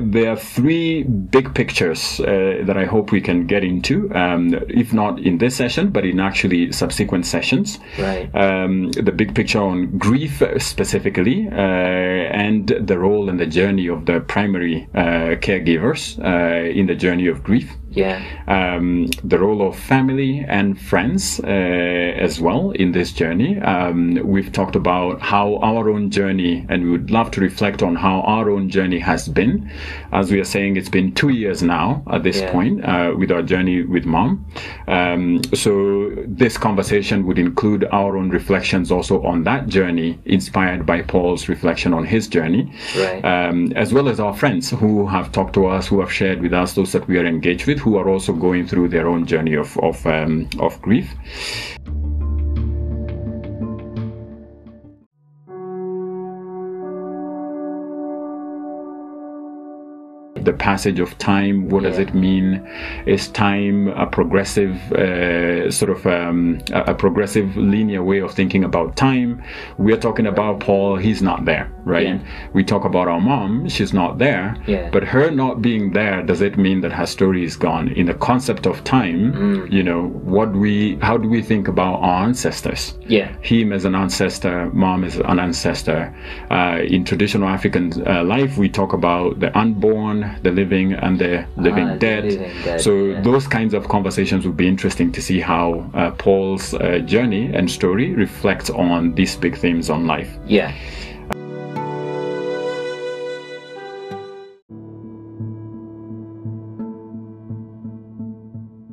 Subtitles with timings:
[0.00, 4.92] There are three big pictures uh, that I hope we can get into, um, if
[4.92, 7.78] not in this session, but in actually subsequent sessions.
[7.98, 8.34] Right.
[8.34, 14.06] Um, the big picture on grief specifically, uh, and the role and the journey of
[14.06, 17.72] the primary uh, caregivers uh, in the journey of grief.
[17.90, 18.22] Yeah.
[18.46, 23.58] Um, the role of family and friends uh, as well in this journey.
[23.60, 27.96] Um, we've talked about how our own journey, and we would love to reflect on
[27.96, 29.70] how our own journey has been.
[30.12, 32.52] As we are saying, it's been two years now at this Yeah.
[32.52, 34.44] point uh, with our journey with mom.
[34.86, 41.02] Um, so this conversation would include our own reflections also on that journey, inspired by
[41.02, 43.24] Paul's reflection on his journey Right.
[43.24, 46.52] um, as well as our friends who have talked to us, who have shared with
[46.52, 49.54] us, those that we are engaged with, who are also going through their own journey
[49.54, 51.14] of of, um, of grief.
[60.48, 62.46] The passage of time, what does it mean?
[63.04, 66.38] Is time a progressive, uh, sort of um,
[66.72, 69.30] a a progressive linear way of thinking about time?
[69.84, 72.06] We are talking about Paul, he's not there, right?
[72.14, 72.20] Yeah.
[72.56, 74.56] We talk about our mom, she's not there.
[74.66, 74.88] Yeah.
[74.94, 77.88] But her not being there, does it mean that her story is gone?
[78.00, 79.70] In the concept of time, Mm.
[79.76, 80.02] you know,
[80.36, 82.82] what we, how do we think about our ancestors?
[83.16, 83.28] Yeah.
[83.42, 86.00] Him as an ancestor, mom as an ancestor.
[86.50, 91.44] Uh, in traditional African uh, life, we talk about the unborn, the living, and the
[91.56, 92.24] living Ah, the dead.
[92.24, 93.20] living dead, so yeah.
[93.20, 97.70] those kinds of conversations would be interesting to see how uh, Paul's uh, journey and
[97.70, 100.30] story reflects on these big themes on life.
[100.46, 100.72] Yeah.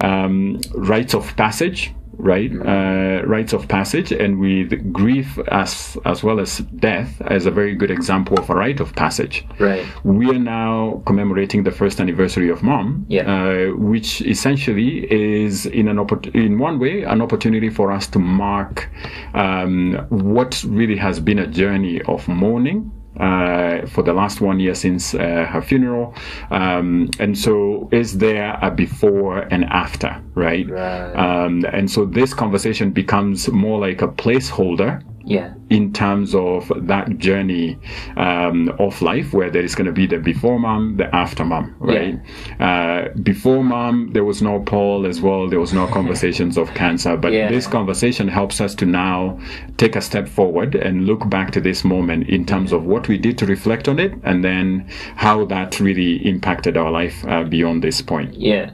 [0.02, 1.94] um, rites of passage,
[2.26, 2.52] right?
[2.52, 7.76] Uh, rites of passage, and with grief as as well as death as a very
[7.76, 9.46] good example of a rite of passage.
[9.60, 9.86] Right.
[10.04, 13.24] We are now commemorating the first anniversary of Mom, Yeah.
[13.34, 18.20] uh, which essentially is in an oppor- in one way an opportunity for us to
[18.20, 18.90] mark
[19.34, 22.92] um, what really has been a journey of mourning.
[23.18, 26.14] Uh, for the last one year since uh, her funeral,
[26.52, 30.70] um, and so is there a before and after, right?
[30.70, 31.14] Right.
[31.14, 35.54] Um, and so this conversation becomes more like a placeholder Yeah.
[35.72, 37.78] in terms of that journey
[38.18, 41.76] um, of life where there is going to be the before mom, the after mom,
[41.80, 42.20] right?
[42.60, 45.50] Uh, before mom, there was no Paul as well.
[45.50, 47.50] There was no conversations of cancer, but Yeah.
[47.50, 49.40] this conversation helps us to now
[49.78, 53.18] take a step forward and look back to this moment in terms of what we
[53.18, 57.84] did to reflect on it and then how that really impacted our life uh, beyond
[57.84, 58.34] this point.
[58.36, 58.70] Yeah.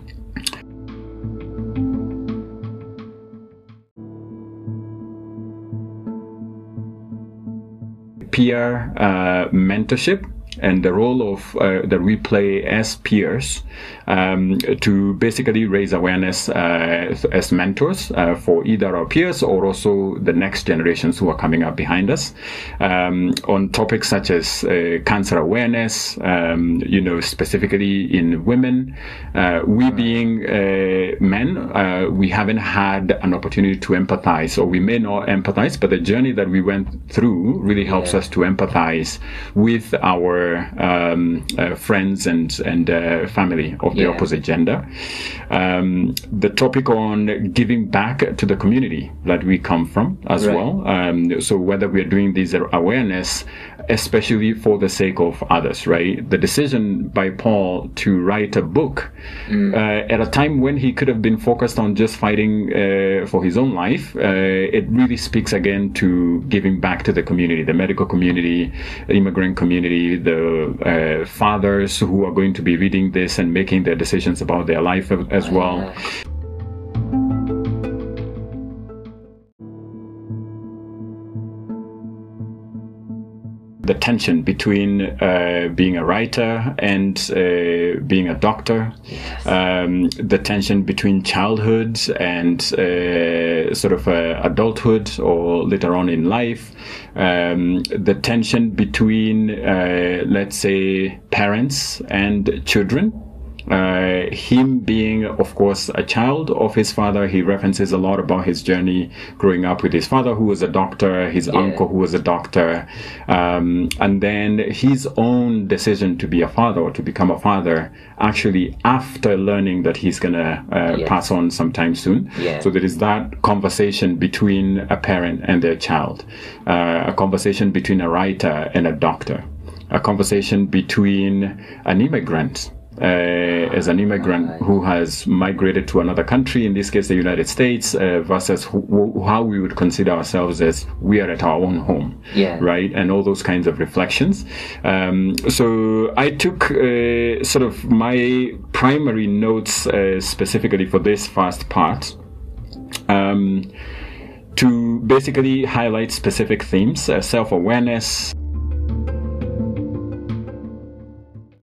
[8.31, 10.25] Peer uh, mentorship
[10.59, 13.63] and the role of uh, that we play as peers
[14.07, 20.16] um, to basically raise awareness uh, as mentors uh, for either our peers or also
[20.19, 22.34] the next generations who are coming up behind us
[22.81, 28.95] um, on topics such as uh, cancer awareness, um, you know, specifically in women.
[29.33, 34.79] Uh, we being uh, men, uh, we haven't had an opportunity to empathize, or we
[34.79, 38.19] may not empathize, but the journey that we went through really helps Yeah.
[38.19, 39.19] us to empathize
[39.56, 40.41] with our
[40.88, 44.13] um, uh, friends and and uh, family of the Yeah.
[44.13, 44.78] opposite gender.
[45.59, 47.19] Um, the topic on
[47.59, 50.56] giving back to the community that we come from as Right.
[50.57, 50.72] well.
[50.96, 53.30] Um, so whether we are doing this awareness,
[53.90, 56.16] especially for the sake of others, right?
[56.34, 56.81] The decision
[57.19, 58.97] by Paul to write a book
[59.51, 63.40] uh, at a time when he could have been focused on just fighting uh, for
[63.47, 66.07] his own life, uh, it really speaks again to
[66.56, 68.72] giving back to the community, the medical community,
[69.07, 73.84] the immigrant community, the uh, fathers who are going to be reading this and making
[73.84, 75.94] their decisions about their life as well.
[83.84, 88.94] The tension between uh, being a writer and uh, being a doctor,
[89.45, 96.25] um, the tension between childhood and uh, sort of uh, adulthood or later on in
[96.25, 96.72] life,
[97.16, 103.31] um, the tension between, uh, let's say, parents and children.
[103.69, 108.46] Uh, him being, of course, a child of his father, he references a lot about
[108.46, 112.13] his journey growing up with his father, who was a doctor, his uncle, who was
[112.13, 112.88] a doctor,
[113.28, 117.92] um, and then his own decision to be a father or to become a father,
[118.19, 121.08] actually after learning that he's gonna uh, Yes.
[121.10, 122.30] pass on sometime soon.
[122.40, 122.60] Yeah.
[122.60, 126.25] So there is that conversation between a parent and their child,
[126.68, 129.44] uh, a conversation between a writer and a doctor.
[129.94, 131.44] a conversation between
[131.84, 137.15] an immigrant as an immigrant who has migrated to another country, in this case the
[137.15, 141.59] United States, uh, versus who, how we would consider ourselves as we are at our
[141.62, 142.57] own home, Yeah.
[142.62, 142.92] right?
[142.94, 144.45] And all those kinds of reflections.
[144.83, 151.69] Um, so I took uh, sort of my primary notes uh, specifically for this first
[151.69, 152.15] part.
[153.09, 153.71] Um,
[154.57, 158.33] to basically highlight specific themes uh, self awareness,